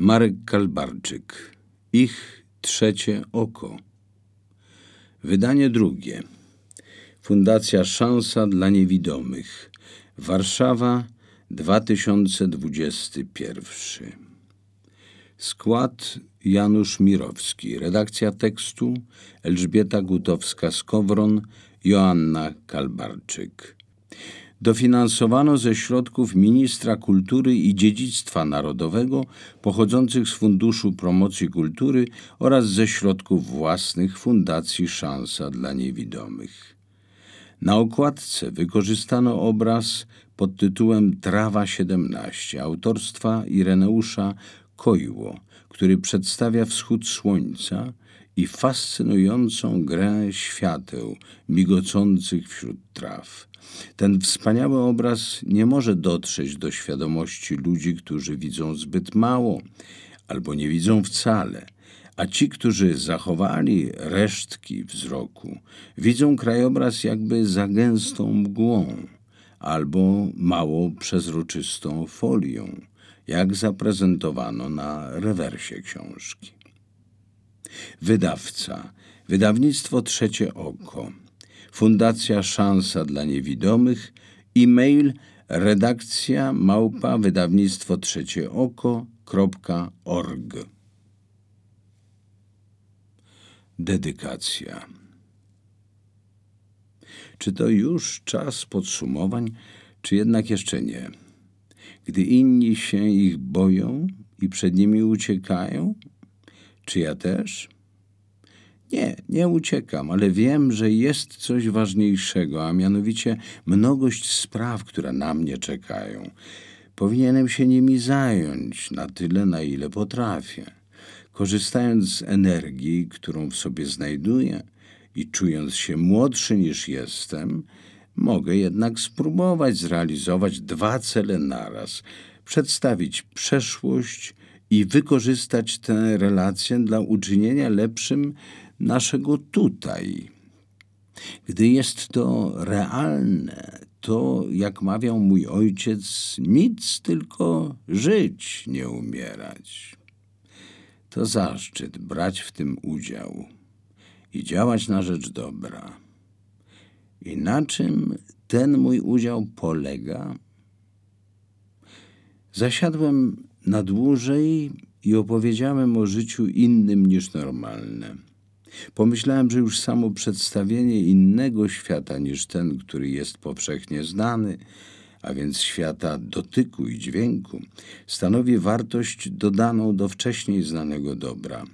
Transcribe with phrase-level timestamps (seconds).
[0.00, 1.56] Marek Kalbarczyk.
[1.92, 3.76] Ich trzecie oko.
[5.24, 6.22] Wydanie drugie.
[7.22, 9.70] Fundacja Szansa dla Niewidomych.
[10.18, 11.04] Warszawa
[11.50, 13.64] 2021.
[15.38, 17.78] Skład Janusz Mirowski.
[17.78, 18.94] Redakcja tekstu
[19.42, 21.40] Elżbieta Gutowska-Skowron,
[21.84, 23.77] Joanna Kalbarczyk.
[24.60, 29.24] Dofinansowano ze środków Ministra Kultury i Dziedzictwa Narodowego
[29.62, 32.04] pochodzących z Funduszu Promocji Kultury
[32.38, 36.76] oraz ze środków własnych Fundacji Szansa dla Niewidomych.
[37.62, 44.34] Na okładce wykorzystano obraz pod tytułem Trawa 17 autorstwa Ireneusza
[44.76, 47.92] Kojło, który przedstawia wschód słońca
[48.38, 51.16] i fascynującą grę świateł
[51.48, 53.48] migocących wśród traw.
[53.96, 59.60] Ten wspaniały obraz nie może dotrzeć do świadomości ludzi, którzy widzą zbyt mało
[60.28, 61.66] albo nie widzą wcale,
[62.16, 65.58] a ci, którzy zachowali resztki wzroku,
[65.98, 68.96] widzą krajobraz jakby za gęstą mgłą
[69.58, 72.80] albo mało przezroczystą folią,
[73.26, 76.57] jak zaprezentowano na rewersie książki.
[78.02, 78.92] Wydawca.
[79.28, 81.12] Wydawnictwo Trzecie Oko.
[81.72, 84.12] Fundacja Szansa dla Niewidomych.
[84.56, 85.12] E-mail
[85.48, 90.54] redakcja małpa wydawnictwo trzecie oko.org
[93.78, 94.86] Dedykacja.
[97.38, 99.50] Czy to już czas podsumowań,
[100.02, 101.10] czy jednak jeszcze nie?
[102.04, 104.06] Gdy inni się ich boją
[104.42, 105.94] i przed nimi uciekają,
[106.88, 107.68] czy ja też?
[108.92, 113.36] Nie, nie uciekam, ale wiem, że jest coś ważniejszego, a mianowicie
[113.66, 116.30] mnogość spraw, które na mnie czekają.
[116.94, 120.64] Powinienem się nimi zająć na tyle, na ile potrafię.
[121.32, 124.62] Korzystając z energii, którą w sobie znajduję
[125.14, 127.62] i czując się młodszy niż jestem,
[128.16, 132.02] mogę jednak spróbować zrealizować dwa cele naraz:
[132.44, 134.34] przedstawić przeszłość
[134.70, 138.34] i wykorzystać tę relację dla uczynienia lepszym
[138.80, 140.30] naszego tutaj.
[141.46, 149.96] Gdy jest to realne, to, jak mawiał mój ojciec, nic tylko żyć, nie umierać.
[151.10, 153.44] To zaszczyt brać w tym udział
[154.34, 155.92] i działać na rzecz dobra.
[157.24, 158.18] I na czym
[158.48, 160.34] ten mój udział polega?
[162.52, 164.70] Zasiadłem na dłużej
[165.04, 168.14] i opowiedziałem o życiu innym niż normalne.
[168.94, 174.58] Pomyślałem, że już samo przedstawienie innego świata niż ten, który jest powszechnie znany,
[175.22, 177.60] a więc świata dotyku i dźwięku,
[178.06, 181.64] stanowi wartość dodaną do wcześniej znanego dobra.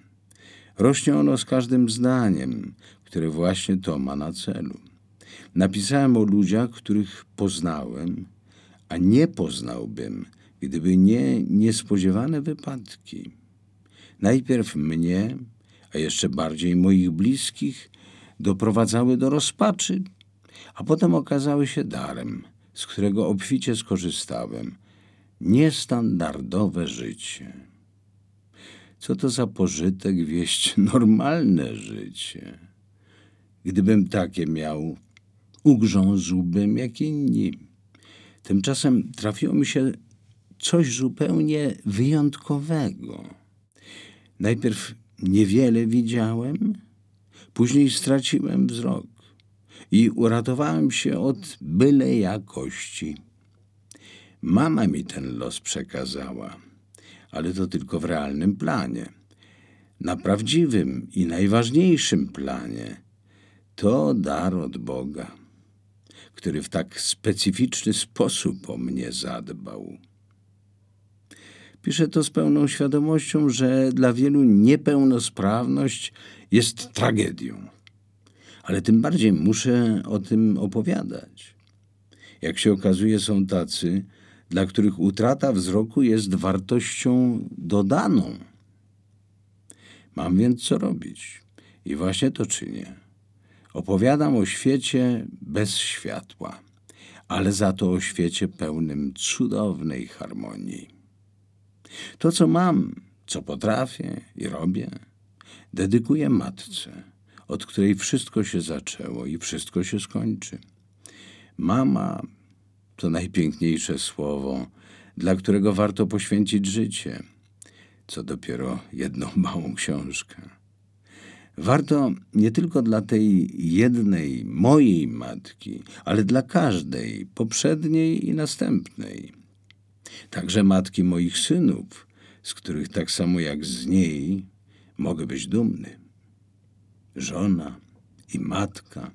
[0.78, 4.75] Rośnie ono z każdym zdaniem, które właśnie to ma na celu.
[5.54, 8.25] Napisałem o ludziach, których poznałem,
[8.88, 10.27] a nie poznałbym,
[10.69, 13.31] gdyby nie niespodziewane wypadki.
[14.21, 15.37] Najpierw mnie,
[15.95, 17.91] a jeszcze bardziej moich bliskich,
[18.41, 20.03] doprowadzały do rozpaczy,
[20.75, 22.45] a potem okazały się darem,
[22.75, 24.75] z którego obficie skorzystałem.
[25.41, 27.53] Niestandardowe życie.
[28.99, 32.59] Co to za pożytek wieść normalne życie?
[33.65, 34.97] Gdybym takie miał,
[35.65, 37.53] ugrzązłbym jak inni.
[38.43, 39.93] Tymczasem trafiło mi się
[40.65, 43.25] coś zupełnie wyjątkowego.
[44.41, 46.75] Najpierw niewiele widziałem,
[47.55, 49.07] później straciłem wzrok
[49.91, 53.17] i uratowałem się od byle jakości.
[54.43, 56.57] Mama mi ten los przekazała,
[57.31, 59.13] ale to tylko w realnym planie.
[60.01, 63.03] Na prawdziwym i najważniejszym planie
[63.75, 65.37] to dar od Boga,
[66.35, 69.99] który w tak specyficzny sposób o mnie zadbał.
[71.84, 76.13] Piszę to z pełną świadomością, że dla wielu niepełnosprawność
[76.51, 77.69] jest tragedią.
[78.63, 81.54] Ale tym bardziej muszę o tym opowiadać.
[82.42, 84.04] Jak się okazuje, są tacy,
[84.48, 88.39] dla których utrata wzroku jest wartością dodaną.
[90.16, 91.42] Mam więc co robić
[91.84, 92.95] i właśnie to czynię.
[93.75, 96.60] Opowiadam o świecie bez światła,
[97.28, 100.94] ale za to o świecie pełnym cudownej harmonii.
[102.19, 102.95] To, co mam,
[103.27, 104.91] co potrafię i robię,
[105.73, 107.03] dedykuję matce,
[107.49, 110.59] od której wszystko się zaczęło i wszystko się skończy.
[111.57, 112.23] Mama
[112.97, 114.67] to najpiękniejsze słowo,
[115.17, 117.23] dla którego warto poświęcić życie.
[118.07, 120.43] co dopiero jedną małą książkę.
[121.59, 129.44] Warto nie tylko dla tej jednej mojej matki, ale dla każdej poprzedniej i następnej.
[130.31, 132.07] Także matki moich synów,
[132.43, 134.47] z których tak samo jak z niej
[134.99, 135.99] mogę być dumny.
[137.16, 137.81] Żona
[138.34, 139.11] i matka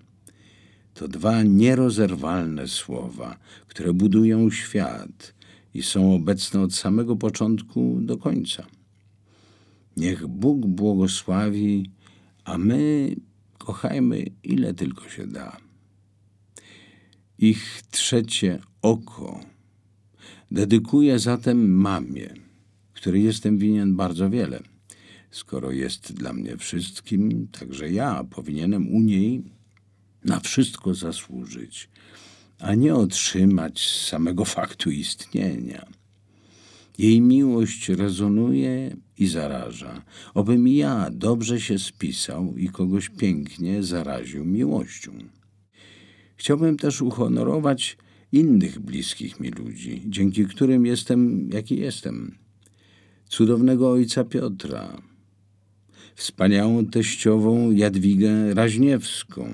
[0.94, 3.38] to dwa nierozerwalne słowa,
[3.68, 5.34] które budują świat
[5.74, 8.66] i są obecne od samego początku do końca.
[9.98, 11.92] Niech Bóg błogosławi,
[12.44, 13.16] a my
[13.58, 15.58] kochajmy ile tylko się da.
[17.38, 19.40] Ich trzecie oko
[20.52, 22.34] dedykuję zatem mamie,
[22.94, 24.60] której jestem winien bardzo wiele.
[25.32, 29.44] Skoro jest dla mnie wszystkim, także ja powinienem u niej
[30.26, 31.90] na wszystko zasłużyć,
[32.60, 35.86] a nie otrzymać samego faktu istnienia.
[36.98, 40.02] Jej miłość rezonuje i zaraża.
[40.34, 45.12] Obym ja dobrze się spisał i kogoś pięknie zaraził miłością.
[46.36, 47.98] Chciałbym też uhonorować
[48.32, 52.38] innych bliskich mi ludzi, dzięki którym jestem, jaki jestem.
[53.30, 55.02] Cudownego ojca Piotra,
[56.16, 59.54] wspaniałą teściową Jadwigę Raźniewską,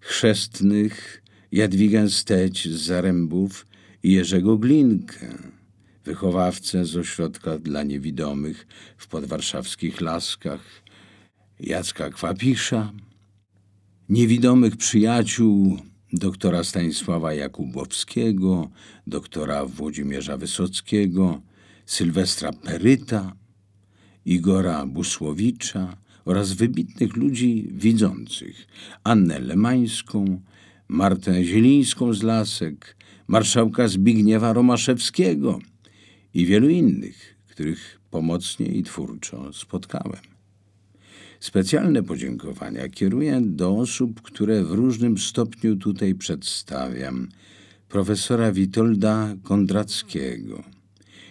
[0.00, 1.22] chrzestnych
[1.52, 3.66] Jadwigę Steć z Zarębów
[4.02, 5.38] i Jerzego Glinkę,
[6.04, 8.66] wychowawcę z ośrodka dla niewidomych
[8.96, 10.82] w podwarszawskich Laskach,
[11.60, 12.92] Jacka Kwapisza,
[14.08, 15.78] niewidomych przyjaciół
[16.14, 18.70] doktora Stanisława Jakubowskiego,
[19.06, 21.40] doktora Włodzimierza Wysockiego,
[21.86, 23.36] Sylwestra Peryta,
[24.26, 28.66] Igora Busłowicza oraz wybitnych ludzi widzących,
[29.04, 30.40] Annę Lemańską,
[30.88, 32.96] Martę Zielińską z Lasek,
[33.26, 35.58] marszałka Zbigniewa Romaszewskiego
[36.34, 40.33] i wielu innych, których pomocnie i twórczo spotkałem.
[41.44, 47.28] Specjalne podziękowania kieruję do osób, które w różnym stopniu tutaj przedstawiam.
[47.88, 50.64] Profesora Witolda Kondrackiego,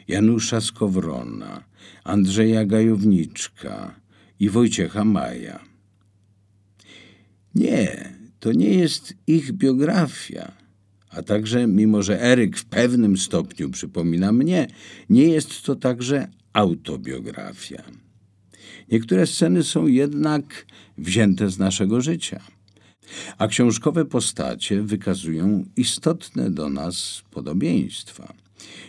[0.08, 1.64] Janusza Skowrona,
[2.04, 3.96] Andrzeja Gajowniczka
[4.40, 5.60] i Wojciecha Maja.
[7.56, 10.52] Nie, to nie jest ich biografia,
[11.10, 14.68] a także, mimo że Eryk w pewnym stopniu przypomina mnie,
[15.10, 18.03] nie jest to także autobiografia.
[18.94, 20.66] Niektóre sceny są jednak
[20.98, 22.40] wzięte z naszego życia,
[23.38, 28.34] a książkowe postacie wykazują istotne do nas podobieństwa.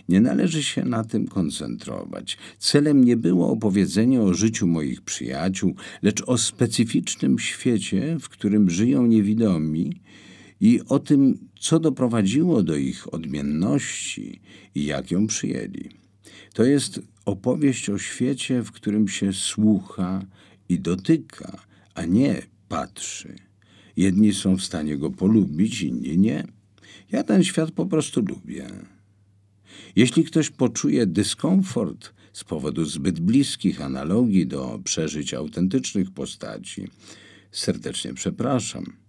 [0.08, 2.38] Nie należy się na tym koncentrować.
[2.58, 9.06] Celem nie było opowiedzenie o życiu moich przyjaciół, lecz o specyficznym świecie, w którym żyją
[9.06, 10.00] niewidomi
[10.60, 14.40] i o tym, co doprowadziło do ich odmienności
[14.74, 15.90] i jak ją przyjęli.
[16.54, 20.22] To jest opowieść o świecie, w którym się słucha
[20.68, 21.62] i dotyka,
[21.94, 23.34] a nie patrzy.
[23.96, 26.44] Jedni są w stanie go polubić, inni nie.
[27.12, 28.68] Ja ten świat po prostu lubię.
[29.96, 36.88] Jeśli ktoś poczuje dyskomfort z powodu zbyt bliskich analogii do przeżyć autentycznych postaci,
[37.52, 39.03] serdecznie przepraszam.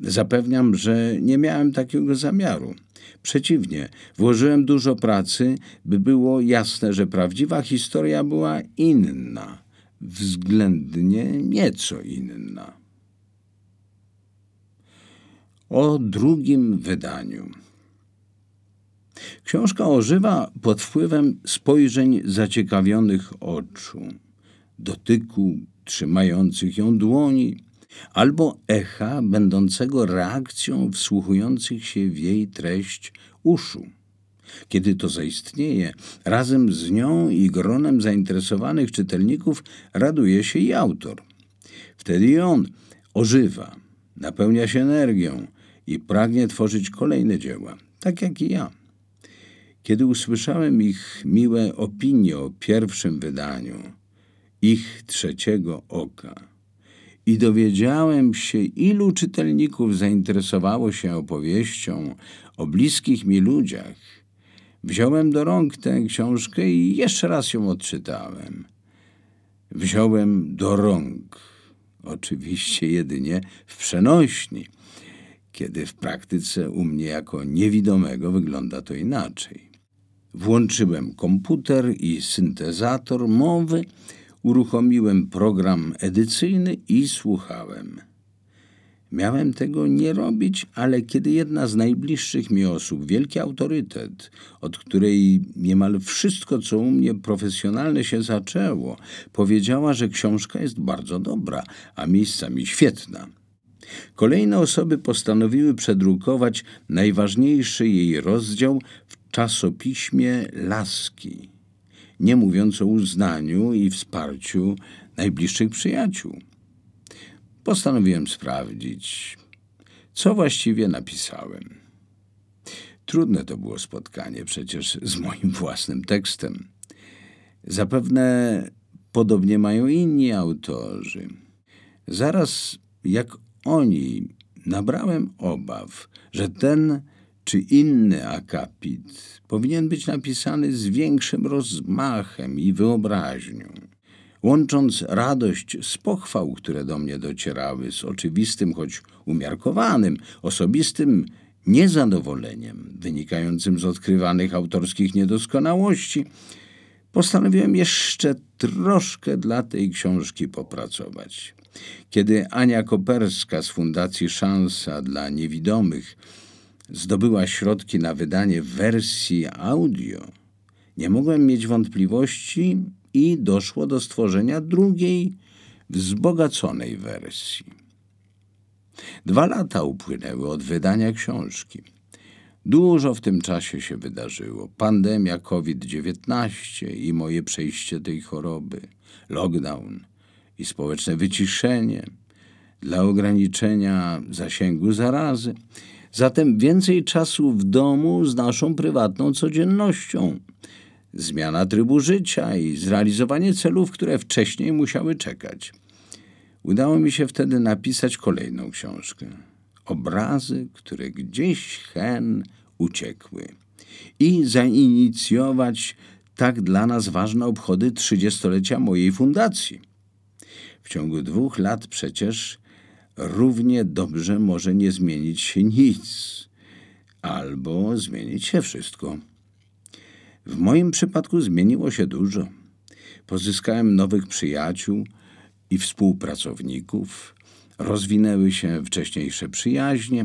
[0.00, 2.74] Zapewniam, że nie miałem takiego zamiaru.
[3.22, 5.54] Przeciwnie, włożyłem dużo pracy,
[5.84, 9.58] by było jasne, że prawdziwa historia była inna,
[10.00, 12.72] względnie nieco inna.
[15.68, 17.50] O drugim wydaniu.
[19.44, 24.00] Książka ożywa pod wpływem spojrzeń zaciekawionych oczu,
[24.78, 27.56] dotyku trzymających ją dłoni,
[28.14, 33.86] albo echa będącego reakcją wsłuchujących się w jej treść uszu.
[34.68, 35.92] Kiedy to zaistnieje,
[36.24, 41.22] razem z nią i gronem zainteresowanych czytelników raduje się i autor.
[41.96, 42.66] Wtedy i on
[43.14, 43.76] ożywa,
[44.16, 45.46] napełnia się energią
[45.86, 48.70] i pragnie tworzyć kolejne dzieła, tak jak i ja.
[49.82, 53.74] Kiedy usłyszałem ich miłe opinie o pierwszym wydaniu,
[54.62, 56.49] ich trzeciego oka,
[57.30, 62.14] i dowiedziałem się, ilu czytelników zainteresowało się opowieścią
[62.56, 63.96] o bliskich mi ludziach,
[64.84, 68.64] wziąłem do rąk tę książkę i jeszcze raz ją odczytałem.
[69.70, 71.40] Wziąłem do rąk,
[72.02, 74.66] oczywiście jedynie w przenośni,
[75.52, 79.70] kiedy w praktyce u mnie jako niewidomego wygląda to inaczej.
[80.34, 83.84] Włączyłem komputer i syntezator mowy,
[84.42, 88.00] uruchomiłem program edycyjny i słuchałem.
[89.12, 94.30] Miałem tego nie robić, ale kiedy jedna z najbliższych mi osób, wielki autorytet,
[94.60, 98.96] od której niemal wszystko, co u mnie profesjonalne się zaczęło,
[99.32, 101.62] powiedziała, że książka jest bardzo dobra,
[101.96, 103.26] a miejscami świetna.
[104.14, 111.48] Kolejne osoby postanowiły przedrukować najważniejszy jej rozdział w czasopiśmie Laski,
[112.20, 114.76] nie mówiąc o uznaniu i wsparciu
[115.16, 116.40] najbliższych przyjaciół
[117.64, 119.38] postanowiłem sprawdzić,
[120.12, 121.80] co właściwie napisałem.
[123.06, 126.68] Trudne to było spotkanie przecież z moim własnym tekstem.
[127.64, 128.70] Zapewne
[129.12, 131.28] podobnie mają inni autorzy.
[132.08, 134.28] Zaraz jak oni
[134.66, 137.02] nabrałem obaw, że ten
[137.50, 143.68] czy inny akapit powinien być napisany z większym rozmachem i wyobraźnią
[144.42, 151.26] łącząc radość z pochwał, które do mnie docierały, z oczywistym, choć umiarkowanym, osobistym
[151.66, 156.24] niezadowoleniem wynikającym z odkrywanych autorskich niedoskonałości,
[157.12, 161.54] postanowiłem jeszcze troszkę dla tej książki popracować.
[162.10, 166.16] Kiedy Ania Koperska z Fundacji Szansa dla Niewidomych
[166.92, 170.26] zdobyła środki na wydanie wersji audio,
[170.96, 172.78] nie mogłem mieć wątpliwości,
[173.14, 175.36] i doszło do stworzenia drugiej,
[175.90, 177.66] wzbogaconej wersji.
[179.26, 181.82] Dwa lata upłynęły od wydania książki.
[182.66, 184.68] Dużo w tym czasie się wydarzyło.
[184.76, 188.80] Pandemia COVID-19 i moje przejście tej choroby,
[189.28, 190.00] lockdown
[190.58, 192.04] i społeczne wyciszenie
[192.80, 195.54] dla ograniczenia zasięgu zarazy.
[196.12, 200.40] Zatem więcej czasu w domu z naszą prywatną codziennością
[201.14, 205.72] zmiana trybu życia i zrealizowanie celów, które wcześniej musiały czekać.
[206.62, 209.26] Udało mi się wtedy napisać kolejną książkę.
[209.86, 212.44] Obrazy, które gdzieś hen
[212.78, 213.48] uciekły.
[214.18, 215.96] I zainicjować
[216.36, 219.80] tak dla nas ważne obchody trzydziestolecia mojej fundacji.
[220.82, 222.59] W ciągu dwóch lat przecież
[223.16, 226.48] równie dobrze może nie zmienić się nic,
[227.22, 229.18] albo zmienić się wszystko.
[230.46, 232.48] W moim przypadku zmieniło się dużo.
[233.26, 235.04] Pozyskałem nowych przyjaciół
[235.70, 237.34] i współpracowników,
[237.80, 240.24] rozwinęły się wcześniejsze przyjaźnie,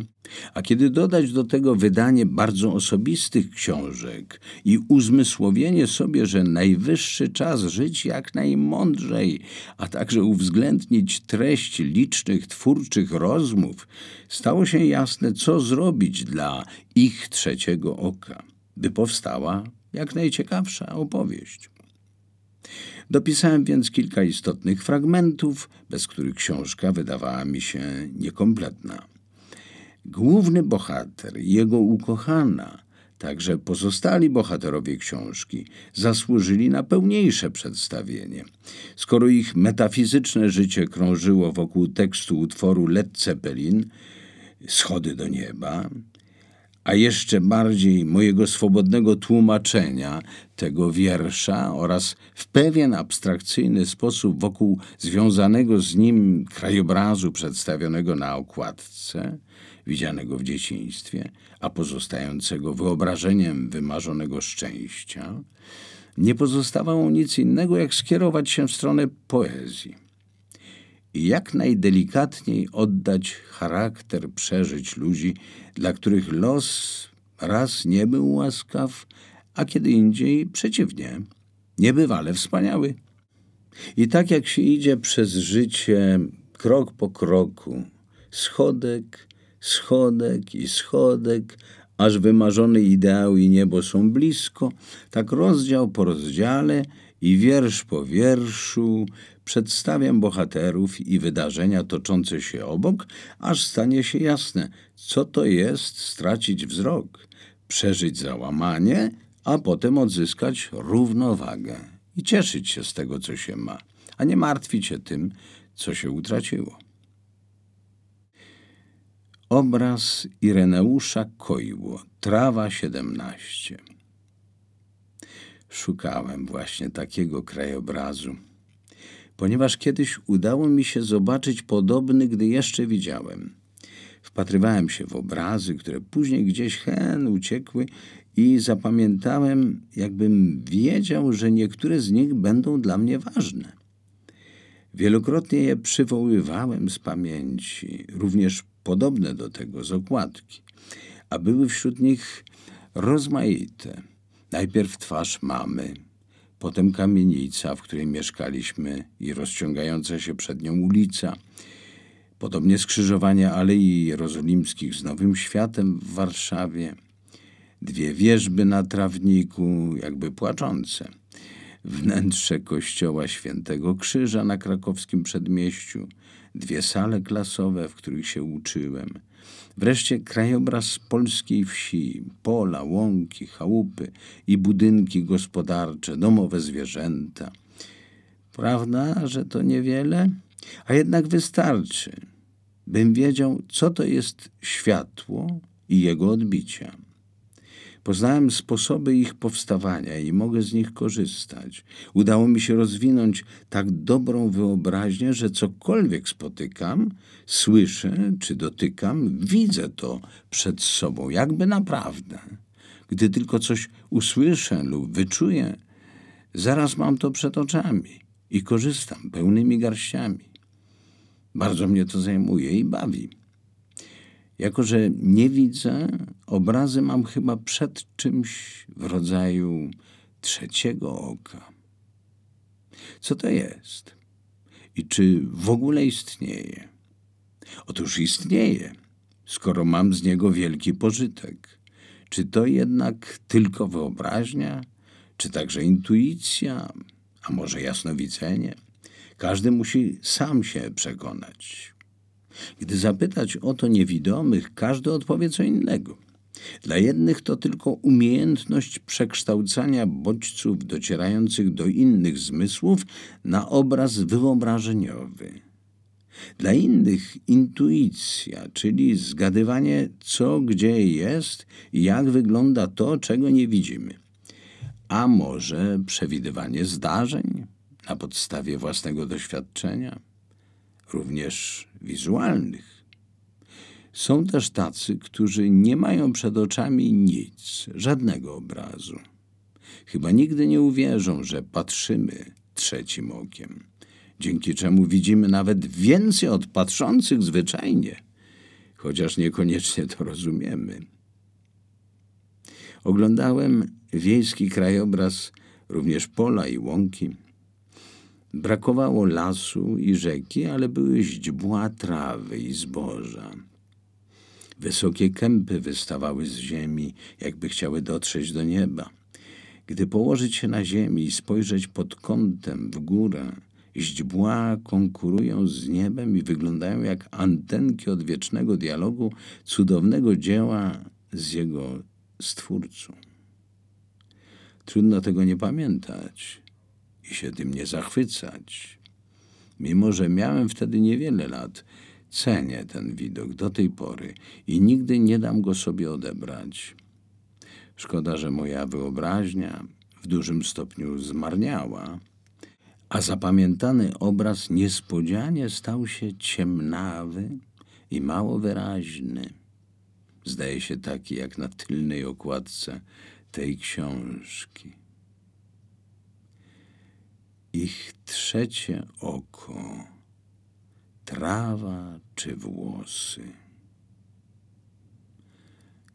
[0.54, 7.62] a kiedy dodać do tego wydanie bardzo osobistych książek i uzmysłowienie sobie, że najwyższy czas
[7.62, 9.40] żyć jak najmądrzej,
[9.78, 13.88] a także uwzględnić treść licznych twórczych rozmów,
[14.30, 18.44] stało się jasne, co zrobić dla ich trzeciego oka,
[18.78, 21.75] by powstała jak najciekawsza opowieść.
[23.12, 27.82] Dopisałem więc kilka istotnych fragmentów, bez których książka wydawała mi się
[28.20, 29.08] niekompletna.
[30.06, 32.84] Główny bohater i jego ukochana,
[33.18, 38.46] także pozostali bohaterowie książki, zasłużyli na pełniejsze przedstawienie.
[38.96, 43.86] Skoro ich metafizyczne życie krążyło wokół tekstu utworu Led Zeppelin,
[44.68, 45.90] Schody do nieba,
[46.86, 50.22] a jeszcze bardziej mojego swobodnego tłumaczenia
[50.56, 59.38] tego wiersza oraz w pewien abstrakcyjny sposób wokół związanego z nim krajobrazu przedstawionego na okładce,
[59.88, 65.44] widzianego w dzieciństwie, a pozostającego wyobrażeniem wymarzonego szczęścia,
[66.18, 70.05] nie pozostawało nic innego, jak skierować się w stronę poezji
[71.16, 75.36] jak najdelikatniej oddać charakter przeżyć ludzi,
[75.74, 77.08] dla których los
[77.42, 79.06] raz nie był łaskaw,
[79.54, 81.22] a kiedy indziej przeciwnie,
[81.78, 82.96] niebywale wspaniały.
[83.98, 86.20] I tak jak się idzie przez życie
[86.54, 87.84] krok po kroku,
[88.32, 89.28] schodek,
[89.60, 91.58] schodek i schodek,
[91.98, 94.72] aż wymarzone ideały i niebo są blisko,
[95.12, 96.86] tak rozdział po rozdziale
[97.22, 99.06] i wiersz po wierszu
[99.46, 103.08] przedstawiam bohaterów i wydarzenia toczące się obok,
[103.40, 107.28] aż stanie się jasne, co to jest stracić wzrok,
[107.68, 109.12] przeżyć załamanie,
[109.44, 111.76] a potem odzyskać równowagę
[112.16, 113.78] i cieszyć się z tego, co się ma,
[114.18, 115.32] a nie martwić się tym,
[115.76, 116.80] co się utraciło.
[119.50, 123.78] Obraz Ireneusza Kojło, Trawa 17.
[125.70, 128.36] Szukałem właśnie takiego krajobrazu
[129.38, 133.54] ponieważ kiedyś udało mi się zobaczyć podobny, gdy jeszcze widziałem.
[134.22, 137.86] Wpatrywałem się w obrazy, które później gdzieś hen uciekły
[138.38, 143.72] i zapamiętałem, jakbym wiedział, że niektóre z nich będą dla mnie ważne.
[144.94, 150.62] Wielokrotnie je przywoływałem z pamięci, również podobne do tego z okładki,
[151.30, 152.44] a były wśród nich
[152.96, 154.02] rozmaite.
[154.52, 155.94] Najpierw twarz mamy,
[156.60, 161.36] potem kamienica, w której mieszkaliśmy i rozciągająca się przed nią ulica,
[162.40, 166.96] podobnie skrzyżowanie Alei Jerozolimskich z Nowym Światem w Warszawie,
[167.82, 171.10] dwie wieżby na trawniku, jakby płaczące,
[171.86, 176.08] wnętrze kościoła Świętego Krzyża na krakowskim przedmieściu,
[176.56, 179.10] dwie sale klasowe, w których się uczyłem,
[179.78, 184.12] wreszcie krajobraz polskiej wsi, pola, łąki, chałupy
[184.48, 187.52] i budynki gospodarcze, domowe zwierzęta.
[188.52, 190.30] Prawda, że to niewiele,
[190.86, 192.12] a jednak wystarczy,
[192.88, 195.60] bym wiedział, co to jest światło
[195.90, 197.05] i jego odbicia.
[198.06, 201.86] Poznałem sposoby ich powstawania i mogę z nich korzystać.
[202.14, 207.10] Udało mi się rozwinąć tak dobrą wyobraźnię, że cokolwiek spotykam,
[207.46, 212.40] słyszę czy dotykam, widzę to przed sobą, jakby naprawdę.
[213.08, 215.78] Gdy tylko coś usłyszę lub wyczuję,
[216.54, 218.20] zaraz mam to przed oczami
[218.50, 220.50] i korzystam pełnymi garściami.
[221.56, 223.45] Bardzo mnie to zajmuje i bawi.
[224.60, 226.08] Jako, że nie widzę,
[226.48, 229.92] obrazy mam chyba przed czymś w rodzaju
[230.42, 231.72] trzeciego oka.
[233.20, 234.16] Co to jest?
[234.96, 236.90] I czy w ogóle istnieje?
[237.86, 238.96] Otóż istnieje,
[239.46, 241.80] skoro mam z niego wielki pożytek.
[242.30, 244.82] Czy to jednak tylko wyobraźnia,
[245.38, 246.94] czy także intuicja,
[247.44, 248.76] a może jasnowidzenie?
[249.38, 251.95] Każdy musi sam się przekonać.
[252.80, 256.18] Gdy zapytać o to niewidomych, każdy odpowie co innego.
[256.84, 263.02] Dla jednych to tylko umiejętność przekształcania bodźców docierających do innych zmysłów
[263.44, 265.52] na obraz wyobrażeniowy.
[266.58, 274.14] Dla innych intuicja, czyli zgadywanie, co gdzie jest i jak wygląda to, czego nie widzimy.
[275.08, 277.66] A może przewidywanie zdarzeń
[278.10, 280.20] na podstawie własnego doświadczenia
[281.16, 283.04] również wizualnych.
[284.14, 289.20] Są też tacy, którzy nie mają przed oczami nic, żadnego obrazu.
[290.06, 293.84] Chyba nigdy nie uwierzą, że patrzymy trzecim okiem,
[294.40, 298.16] dzięki czemu widzimy nawet więcej od patrzących zwyczajnie,
[298.96, 301.00] chociaż niekoniecznie to rozumiemy.
[303.04, 305.52] Oglądałem wiejski krajobraz,
[305.90, 307.45] również pola i łąki.
[308.56, 313.52] Brakowało lasu i rzeki, ale były źdźbła trawy i zboża.
[314.80, 319.10] Wysokie kępy wystawały z ziemi, jakby chciały dotrzeć do nieba.
[319.88, 323.52] Gdy położyć się na ziemi i spojrzeć pod kątem w górę,
[323.98, 329.32] źdźbła konkurują z niebem i wyglądają jak antenki odwiecznego dialogu
[329.64, 331.00] cudownego dzieła
[331.34, 332.04] z jego
[332.42, 333.14] stwórcą.
[334.86, 336.65] Trudno tego nie pamiętać
[337.32, 339.00] i się tym nie zachwycać.
[339.80, 341.86] Mimo, że miałem wtedy niewiele lat,
[342.30, 344.34] cenię ten widok do tej pory
[344.68, 346.96] i nigdy nie dam go sobie odebrać.
[347.96, 349.86] Szkoda, że moja wyobraźnia
[350.24, 352.20] w dużym stopniu zmarniała,
[353.10, 357.50] a zapamiętany obraz niespodzianie stał się ciemnawy
[358.12, 359.50] i mało wyraźny.
[360.46, 363.02] Zdaje się taki jak na tylnej okładce
[363.52, 365.05] tej książki
[367.76, 370.08] ich trzecie oko,
[371.26, 373.54] trawa czy włosy.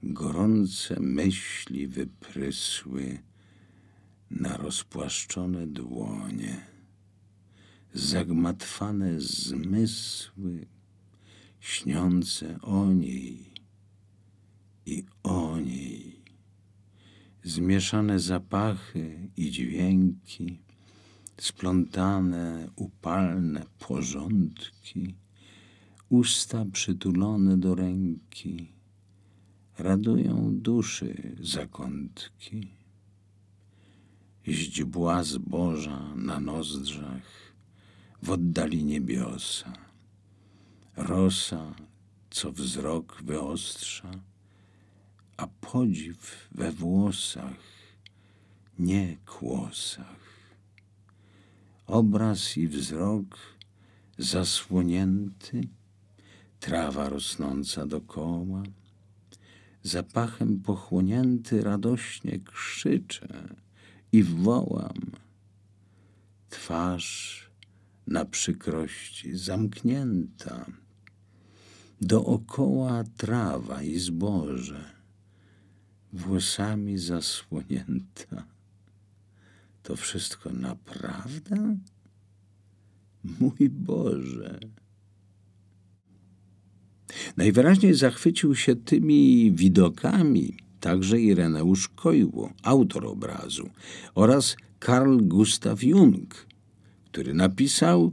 [0.03, 3.23] Gorące myśli wyprysły
[4.31, 6.67] na rozpłaszczone dłonie,
[7.95, 10.67] zagmatwane zmysły,
[11.61, 13.55] śniące o niej
[14.87, 16.25] i o niej,
[17.45, 20.70] zmieszane zapachy i dźwięki,
[21.41, 25.15] splątane, upalne porządki,
[26.09, 28.69] usta przytulone do ręki,
[29.79, 32.69] radują duszy zakątki.
[34.49, 37.53] Źdźbła zboża na nozdrzach,
[38.23, 39.73] w oddali niebiosa,
[40.97, 41.75] rosa,
[42.31, 44.11] co wzrok wyostrza,
[45.37, 47.63] a podziw we włosach,
[48.79, 50.30] nie kłosach
[51.91, 53.39] obraz i wzrok
[54.19, 55.69] zasłonięty,
[56.61, 58.63] trawa rosnąca dokoła,
[59.83, 63.55] zapachem pochłonięty radośnie krzyczę
[64.13, 65.11] i wołam.
[66.51, 67.51] Twarz
[68.07, 70.67] na przykrości zamknięta,
[72.01, 74.85] Dookoła trawa i zboże,
[76.13, 78.45] włosami zasłonięta.
[79.91, 81.77] To wszystko naprawdę?
[83.41, 84.59] Mój Boże!
[87.37, 93.71] Najwyraźniej zachwycił się tymi widokami także Ireneusz Kojło, autor obrazu,
[94.15, 96.47] oraz Karl Gustav Jung,
[97.05, 98.13] który napisał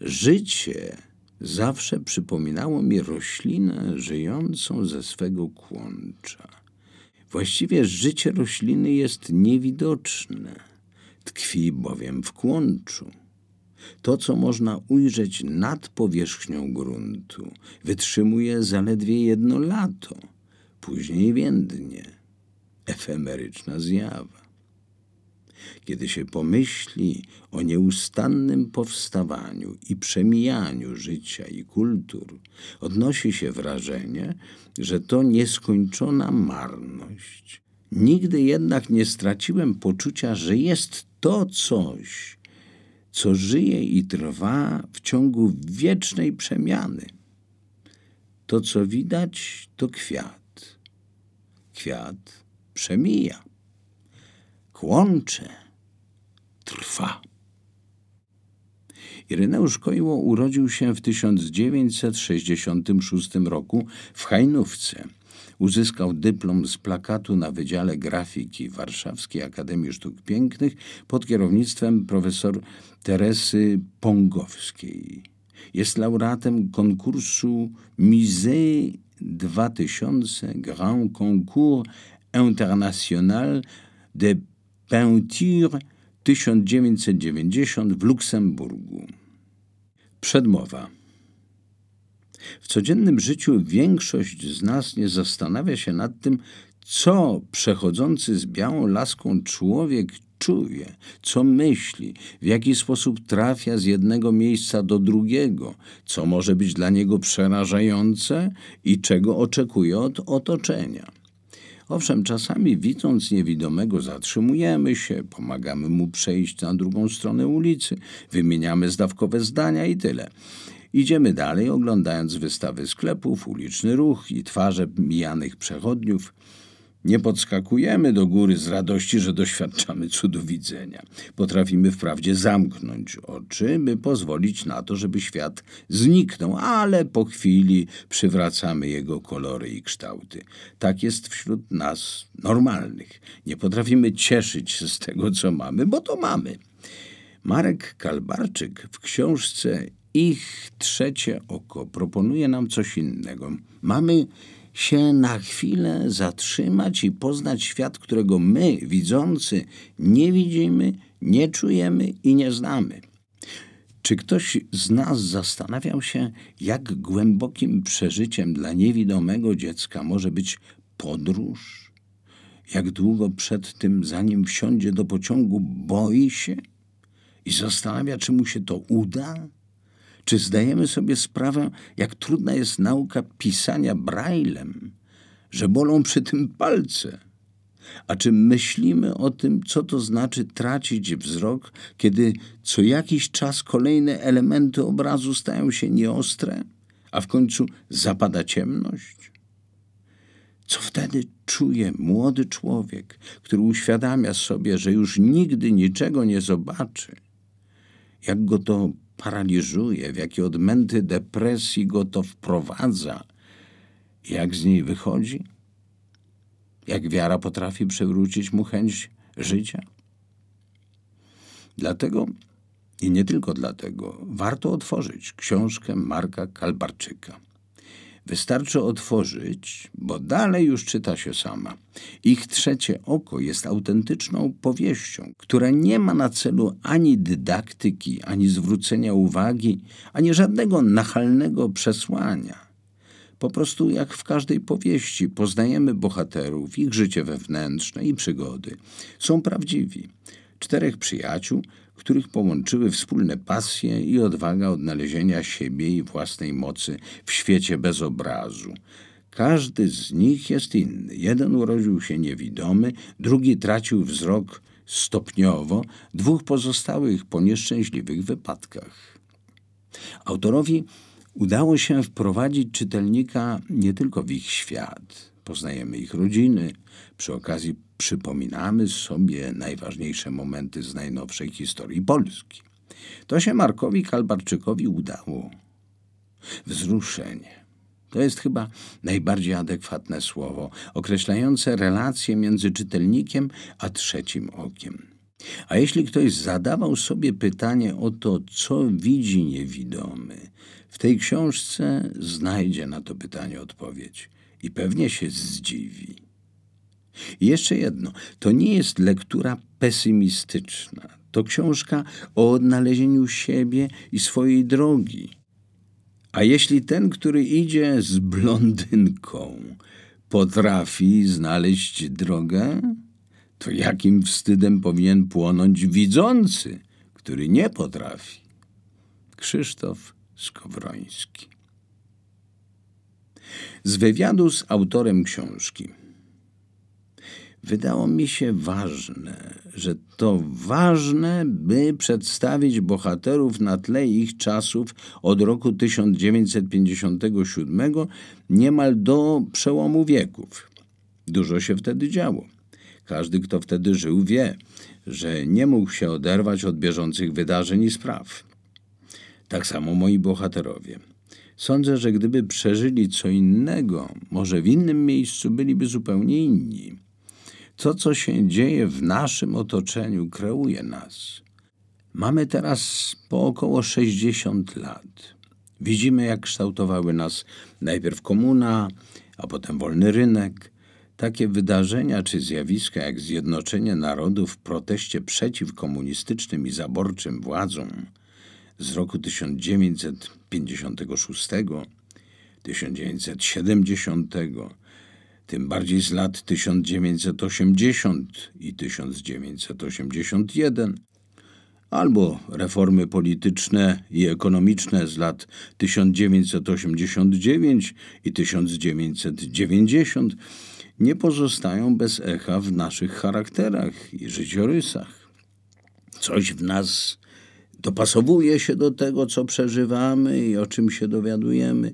[0.00, 0.96] Życie
[1.40, 6.48] zawsze przypominało mi roślinę żyjącą ze swego kłącza.
[7.30, 10.75] Właściwie życie rośliny jest niewidoczne,
[11.26, 13.10] tkwi bowiem w kłączu.
[14.02, 17.52] To, co można ujrzeć nad powierzchnią gruntu,
[17.84, 20.16] wytrzymuje zaledwie jedno lato,
[20.80, 22.04] później więdnie.
[22.86, 24.46] Efemeryczna zjawa.
[25.84, 32.40] Kiedy się pomyśli o nieustannym powstawaniu i przemijaniu życia i kultur,
[32.80, 34.34] odnosi się wrażenie,
[34.78, 37.65] że to nieskończona marność.
[37.92, 42.38] Nigdy jednak nie straciłem poczucia, że jest to coś,
[43.12, 47.06] co żyje i trwa w ciągu wiecznej przemiany.
[48.46, 50.76] To, co widać, to kwiat.
[51.74, 52.44] Kwiat
[52.74, 53.42] przemija.
[54.72, 55.48] Kłącze
[56.64, 57.22] trwa.
[59.30, 65.08] Ireneusz Kojło urodził się w 1966 roku w Hajnówce.
[65.58, 70.74] Uzyskał dyplom z plakatu na Wydziale Grafiki Warszawskiej Akademii Sztuk Pięknych
[71.06, 72.60] pod kierownictwem profesor
[73.02, 75.22] Teresy Pongowskiej.
[75.74, 81.88] Jest laureatem konkursu Musée 2000 Grand Concours
[82.34, 83.62] International
[84.14, 84.34] de
[84.88, 85.78] Peinture
[86.22, 89.06] 1990 w Luksemburgu.
[90.20, 90.90] Przedmowa.
[92.60, 96.38] W codziennym życiu większość z nas nie zastanawia się nad tym,
[96.84, 104.32] co przechodzący z białą laską człowiek czuje, co myśli, w jaki sposób trafia z jednego
[104.32, 105.74] miejsca do drugiego,
[106.06, 108.50] co może być dla niego przerażające
[108.84, 111.06] i czego oczekuje od otoczenia.
[111.88, 117.98] Owszem, czasami widząc niewidomego zatrzymujemy się, pomagamy mu przejść na drugą stronę ulicy,
[118.32, 120.30] wymieniamy zdawkowe zdania i tyle.
[120.92, 126.34] Idziemy dalej, oglądając wystawy sklepów, uliczny ruch i twarze mijanych przechodniów.
[127.06, 131.02] Nie podskakujemy do góry z radości, że doświadczamy cudu widzenia.
[131.36, 138.88] Potrafimy wprawdzie zamknąć oczy, by pozwolić na to, żeby świat zniknął, ale po chwili przywracamy
[138.88, 140.40] jego kolory i kształty.
[140.78, 143.20] Tak jest wśród nas normalnych.
[143.46, 146.58] Nie potrafimy cieszyć się z tego, co mamy, bo to mamy.
[147.44, 149.86] Marek Kalbarczyk w książce
[150.18, 153.56] Ich trzecie oko proponuje nam coś innego.
[153.82, 154.26] Mamy
[154.74, 159.64] się na chwilę zatrzymać i poznać świat, którego my, widzący,
[159.98, 163.00] nie widzimy, nie czujemy i nie znamy.
[164.02, 170.58] Czy ktoś z nas zastanawiał się, jak głębokim przeżyciem dla niewidomego dziecka może być
[170.96, 171.92] podróż?
[172.74, 176.56] Jak długo przed tym, zanim wsiądzie do pociągu, boi się
[177.44, 179.48] i zastanawia, czy mu się to uda?
[180.26, 184.92] Czy zdajemy sobie sprawę, jak trudna jest nauka pisania braillem,
[185.50, 187.18] że bolą przy tym palce?
[188.06, 194.20] A czy myślimy o tym, co to znaczy tracić wzrok, kiedy co jakiś czas kolejne
[194.20, 196.64] elementy obrazu stają się nieostre,
[197.10, 199.32] a w końcu zapada ciemność?
[200.66, 207.16] Co wtedy czuje młody człowiek, który uświadamia sobie, że już nigdy niczego nie zobaczy?
[208.26, 213.24] Jak go to paraliżuje, w jakie odmęty depresji go to wprowadza,
[214.28, 215.44] jak z niej wychodzi?
[216.86, 219.82] Jak wiara potrafi przywrócić mu chęć życia?
[221.78, 222.26] Dlatego
[223.00, 227.40] i nie tylko dlatego warto otworzyć książkę Marka Kalbarczyka.
[228.26, 231.76] Wystarczy otworzyć, bo dalej już czyta się sama.
[232.24, 239.12] Ich trzecie oko jest autentyczną powieścią, która nie ma na celu ani dydaktyki, ani zwrócenia
[239.12, 239.80] uwagi,
[240.12, 242.66] ani żadnego nachalnego przesłania.
[243.38, 248.76] Po prostu, jak w każdej powieści, poznajemy bohaterów, ich życie wewnętrzne i przygody.
[249.18, 250.08] Są prawdziwi.
[250.58, 251.62] Czterech przyjaciół,
[251.96, 258.74] których połączyły wspólne pasje i odwaga odnalezienia siebie i własnej mocy w świecie bez obrazu.
[259.30, 261.16] Każdy z nich jest inny.
[261.16, 265.82] Jeden urodził się niewidomy, drugi tracił wzrok stopniowo,
[266.14, 269.18] dwóch pozostałych po nieszczęśliwych wypadkach.
[270.24, 270.84] Autorowi
[271.36, 276.72] Udało się wprowadzić czytelnika nie tylko w ich świat, poznajemy ich rodziny,
[277.16, 282.60] przy okazji przypominamy sobie najważniejsze momenty z najnowszej historii Polski.
[283.26, 285.50] To się Markowi Kalbarczykowi udało.
[286.66, 287.64] Wzruszenie.
[288.10, 288.68] To jest chyba
[289.02, 295.15] najbardziej adekwatne słowo, określające relacje między czytelnikiem a trzecim okiem.
[295.68, 300.50] A jeśli ktoś zadawał sobie pytanie o to, co widzi niewidomy,
[300.88, 304.30] w tej książce znajdzie na to pytanie odpowiedź
[304.62, 306.16] i pewnie się zdziwi.
[307.40, 311.08] I jeszcze jedno, to nie jest lektura pesymistyczna.
[311.30, 315.30] To książka o odnalezieniu siebie i swojej drogi.
[316.32, 319.62] A jeśli ten, który idzie z blondynką,
[320.28, 322.80] potrafi znaleźć drogę,
[323.58, 326.80] to jakim wstydem powinien płonąć widzący,
[327.14, 328.40] który nie potrafi?
[329.36, 331.48] Krzysztof Skowroński.
[333.84, 335.88] Z wywiadu z autorem książki.
[337.64, 345.40] Wydało mi się ważne, że to ważne, by przedstawić bohaterów na tle ich czasów od
[345.40, 347.92] roku 1957
[348.50, 350.70] niemal do przełomu wieków.
[351.26, 352.55] Dużo się wtedy działo.
[353.06, 354.56] Każdy, kto wtedy żył, wie,
[355.06, 358.44] że nie mógł się oderwać od bieżących wydarzeń i spraw.
[359.48, 360.98] Tak samo moi bohaterowie.
[361.56, 366.96] Sądzę, że gdyby przeżyli co innego, może w innym miejscu byliby zupełnie inni.
[367.76, 371.40] To, co się dzieje w naszym otoczeniu, kreuje nas.
[372.14, 375.06] Mamy teraz po około 60 lat.
[375.80, 377.44] Widzimy, jak kształtowały nas
[377.80, 378.88] najpierw komuna,
[379.38, 380.72] a potem wolny rynek.
[381.16, 388.06] Takie wydarzenia czy zjawiska jak zjednoczenie narodów w proteście przeciw komunistycznym i zaborczym władzom
[388.78, 391.48] z roku 1956,
[392.62, 394.34] 1970,
[395.46, 400.94] tym bardziej z lat 1980 i 1981,
[401.90, 410.36] albo reformy polityczne i ekonomiczne z lat 1989 i 1990
[411.00, 415.28] nie pozostają bez echa w naszych charakterach i życiorysach.
[416.20, 417.18] Coś w nas
[417.78, 421.92] dopasowuje się do tego, co przeżywamy i o czym się dowiadujemy.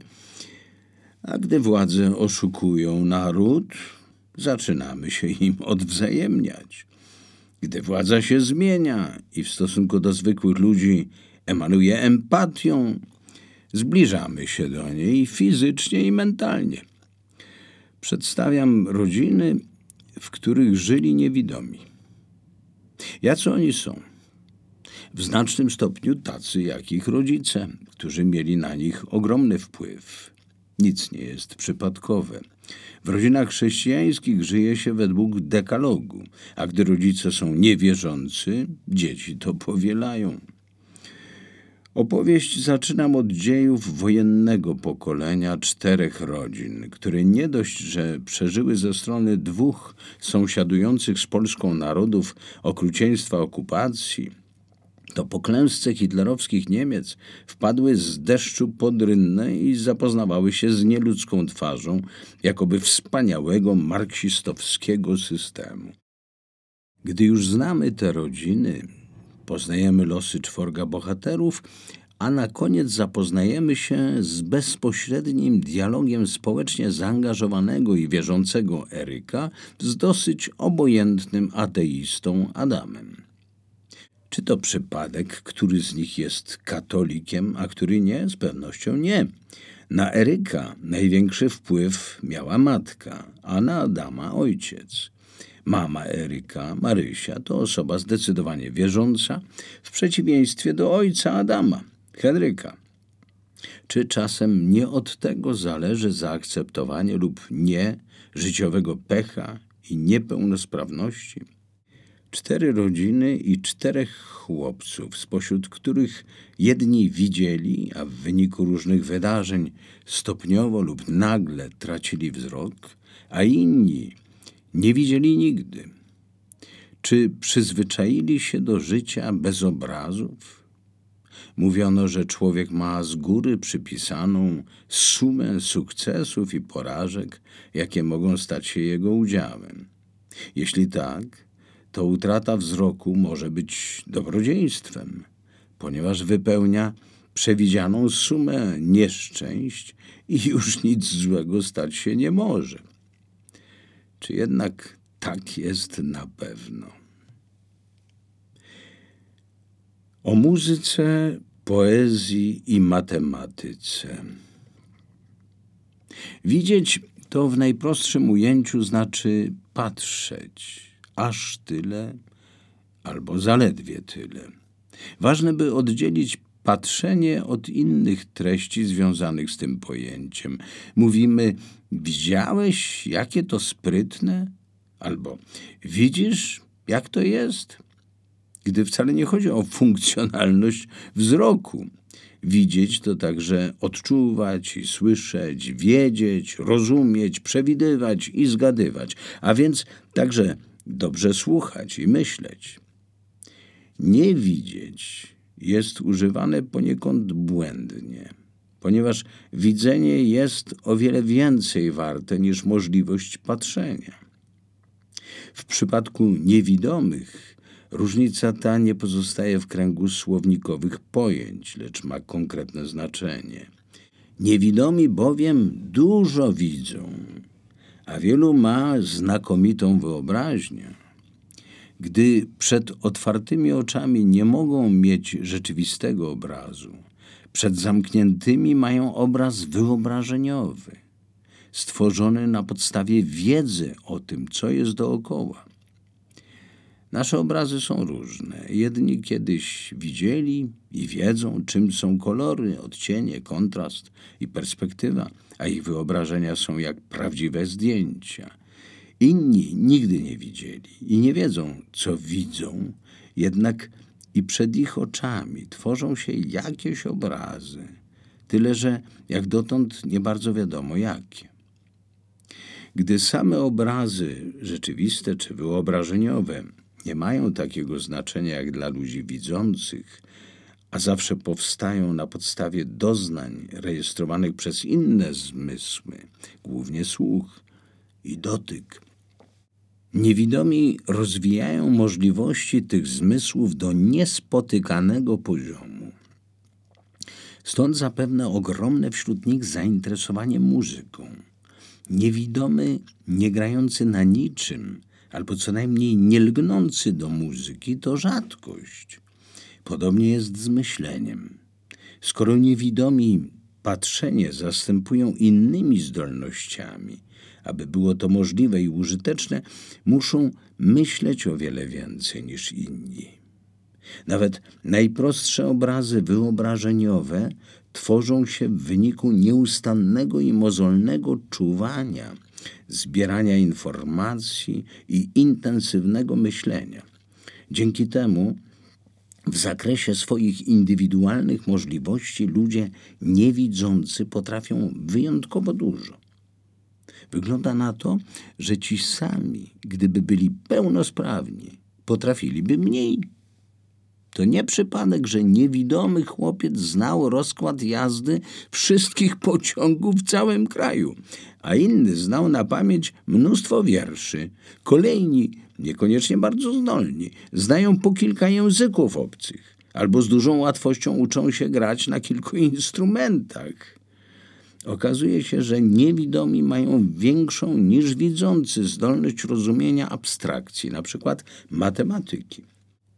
[1.22, 3.66] A gdy władze oszukują naród,
[4.36, 6.86] zaczynamy się im odwzajemniać.
[7.60, 11.08] Gdy władza się zmienia i w stosunku do zwykłych ludzi
[11.46, 13.00] emanuje empatią,
[13.72, 16.91] zbliżamy się do niej fizycznie i mentalnie.
[18.02, 19.56] Przedstawiam rodziny,
[20.20, 21.78] w których żyli niewidomi.
[23.22, 24.00] Jacy oni są?
[25.14, 30.34] W znacznym stopniu tacy jak ich rodzice, którzy mieli na nich ogromny wpływ.
[30.78, 32.40] Nic nie jest przypadkowe.
[33.04, 36.22] W rodzinach chrześcijańskich żyje się według dekalogu,
[36.56, 40.40] a gdy rodzice są niewierzący, dzieci to powielają.
[41.94, 49.37] Opowieść zaczynam od dziejów wojennego pokolenia czterech rodzin, które nie dość, że przeżyły ze strony
[49.37, 54.31] dwóch sąsiadujących z Polską narodów okrucieństwa okupacji,
[55.14, 61.46] to po klęsce hitlerowskich Niemiec wpadły z deszczu pod rynnę i zapoznawały się z nieludzką
[61.46, 62.00] twarzą,
[62.42, 65.92] jakoby wspaniałego marksistowskiego systemu.
[67.05, 69.01] Gdy już znamy te rodziny,
[69.46, 71.62] poznajemy losy czworga bohaterów,
[72.18, 80.50] a na koniec zapoznajemy się z bezpośrednim dialogiem społecznie zaangażowanego i wierzącego Eryka z dosyć
[80.59, 83.16] obojętnym ateistą Adamem.
[84.31, 88.28] Czy to przypadek, który z nich jest katolikiem, a który nie?
[88.28, 89.26] Z pewnością nie.
[89.90, 95.12] Na Eryka największy wpływ miała matka, a na Adama ojciec.
[95.64, 99.40] Mama Eryka, Marysia, to osoba zdecydowanie wierząca,
[99.83, 102.77] w przeciwieństwie do ojca Adama, Henryka.
[103.87, 107.96] Czy czasem nie od tego zależy zaakceptowanie lub nie
[108.35, 109.59] życiowego pecha
[109.90, 111.40] i niepełnosprawności?
[112.31, 116.25] Cztery rodziny i czterech chłopców, spośród których
[116.59, 119.70] jedni widzieli, a w wyniku różnych wydarzeń
[120.07, 122.75] stopniowo lub nagle tracili wzrok,
[123.31, 124.12] a inni
[124.74, 125.88] nie widzieli nigdy.
[127.02, 130.62] Czy przyzwyczaili się do życia bez obrazów?
[131.56, 137.40] Mówiono, że człowiek ma z góry przypisaną sumę sukcesów i porażek,
[137.74, 139.88] jakie mogą stać się jego udziałem.
[140.56, 141.24] Jeśli tak,
[141.92, 145.24] to utrata wzroku może być dobrodziejstwem,
[145.78, 146.92] ponieważ wypełnia
[147.35, 149.96] przewidzianą sumę nieszczęść
[150.28, 152.91] i już nic złego stać się nie może.
[154.22, 156.87] Czy jednak tak jest na pewno?
[160.22, 164.24] O muzyce, poezji i matematyce.
[166.44, 172.14] Widzieć to w najprostszym ujęciu znaczy patrzeć, aż tyle
[173.02, 174.40] albo zaledwie tyle.
[175.20, 180.59] Ważne, by oddzielić patrzenie od innych treści związanych z tym pojęciem.
[180.96, 181.55] Mówimy,
[181.92, 184.51] widziałeś, jakie to sprytne?
[184.98, 185.38] Albo
[185.83, 187.79] widzisz, jak to jest?
[188.64, 191.87] Gdy wcale nie chodzi o funkcjonalność wzroku.
[192.42, 201.35] Widzieć to także odczuwać i słyszeć, wiedzieć, rozumieć, przewidywać i zgadywać, a więc także dobrze
[201.35, 202.81] słuchać i myśleć.
[203.98, 205.32] Nie widzieć
[205.62, 208.35] jest używane poniekąd błędnie,
[208.81, 214.14] ponieważ widzenie jest o wiele więcej warte niż możliwość patrzenia.
[215.55, 217.57] W przypadku niewidomych
[217.90, 223.70] różnica ta nie pozostaje w kręgu słownikowych pojęć, lecz ma konkretne znaczenie.
[224.40, 227.12] Niewidomi bowiem dużo widzą,
[228.07, 231.01] a wielu ma znakomitą wyobraźnię
[232.02, 236.92] gdy przed otwartymi oczami nie mogą mieć rzeczywistego obrazu,
[237.52, 240.96] przed zamkniętymi mają obraz wyobrażeniowy,
[241.72, 245.64] stworzony na podstawie wiedzy o tym, co jest dookoła.
[247.12, 248.66] Nasze obrazy są różne.
[248.68, 256.56] Jedni kiedyś widzieli i wiedzą, czym są kolory, odcienie, kontrast i perspektywa, a ich wyobrażenia
[256.56, 258.50] są jak prawdziwe zdjęcia–
[259.22, 262.92] Inni nigdy nie widzieli i nie wiedzą, co widzą,
[263.37, 263.90] jednak
[264.35, 267.88] i przed ich oczami tworzą się jakieś obrazy,
[268.48, 271.48] tyle że jak dotąd nie bardzo wiadomo jakie.
[272.94, 276.64] Gdy same obrazy rzeczywiste czy wyobrażeniowe
[277.06, 280.22] nie mają takiego znaczenia jak dla ludzi widzących,
[280.90, 286.18] a zawsze powstają na podstawie doznań rejestrowanych przez inne zmysły,
[286.62, 287.61] głównie słuch
[288.24, 289.12] i dotyk,
[290.14, 296.12] Niewidomi rozwijają możliwości tych zmysłów do niespotykanego poziomu.
[297.64, 301.27] Stąd zapewne ogromne wśród nich zainteresowanie muzyką.
[302.11, 302.98] Niewidomy,
[303.29, 309.20] nie grający na niczym, albo co najmniej nie lgnący do muzyki, to rzadkość.
[309.85, 311.59] Podobnie jest z myśleniem.
[312.20, 313.51] Skoro niewidomi
[313.83, 317.18] patrzenie zastępują innymi zdolnościami,
[317.64, 319.62] aby było to możliwe i użyteczne,
[320.05, 323.29] muszą myśleć o wiele więcej niż inni.
[324.27, 327.48] Nawet najprostsze obrazy wyobrażeniowe
[327.92, 332.35] tworzą się w wyniku nieustannego i mozolnego czuwania,
[332.88, 337.03] zbierania informacji i intensywnego myślenia.
[337.70, 338.57] Dzięki temu
[339.46, 342.90] w zakresie swoich indywidualnych możliwości ludzie
[343.22, 346.21] niewidzący potrafią wyjątkowo dużo.
[347.33, 348.18] Wygląda na to,
[348.59, 351.71] że ci sami, gdyby byli pełnosprawni,
[352.05, 353.21] potrafiliby mniej.
[354.31, 358.40] To nie przypadek, że niewidomy chłopiec znał rozkład jazdy
[358.71, 361.14] wszystkich pociągów w całym kraju,
[361.62, 364.51] a inny znał na pamięć mnóstwo wierszy.
[364.83, 371.68] Kolejni, niekoniecznie bardzo zdolni, znają po kilka języków obcych albo z dużą łatwością uczą się
[371.68, 374.01] grać na kilku instrumentach.
[374.87, 382.62] Okazuje się, że niewidomi mają większą niż widzący zdolność rozumienia abstrakcji, na przykład matematyki.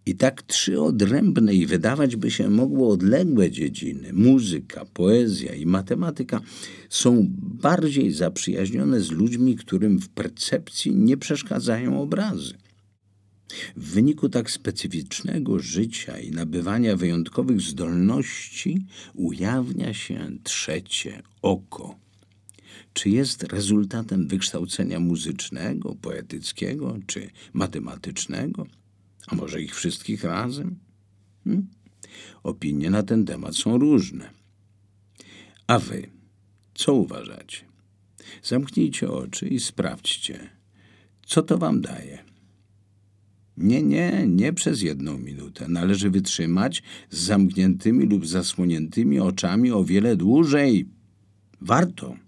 [0.06, 6.40] I tak trzy odrębne i wydawać by się mogło odległe dziedziny muzyka, poezja i matematyka
[6.88, 12.54] są bardziej zaprzyjaźnione z ludźmi, którym w percepcji nie przeszkadzają obrazy.
[13.76, 21.98] W wyniku tak specyficznego życia i nabywania wyjątkowych zdolności ujawnia się trzecie oko.
[22.92, 28.66] Czy jest rezultatem wykształcenia muzycznego, poetyckiego czy matematycznego?
[29.26, 30.78] A może ich wszystkich razem?
[31.44, 31.66] Hmm?
[32.42, 34.30] Opinie na ten temat są różne.
[35.66, 36.10] A wy,
[36.74, 37.64] co uważacie?
[38.42, 40.50] Zamknijcie oczy i sprawdźcie,
[41.26, 42.23] co to wam daje.
[43.56, 45.68] Nie, nie, nie przez jedną minutę.
[45.68, 50.88] Należy wytrzymać z zamkniętymi lub zasłoniętymi oczami o wiele dłużej.
[51.60, 52.23] Warto.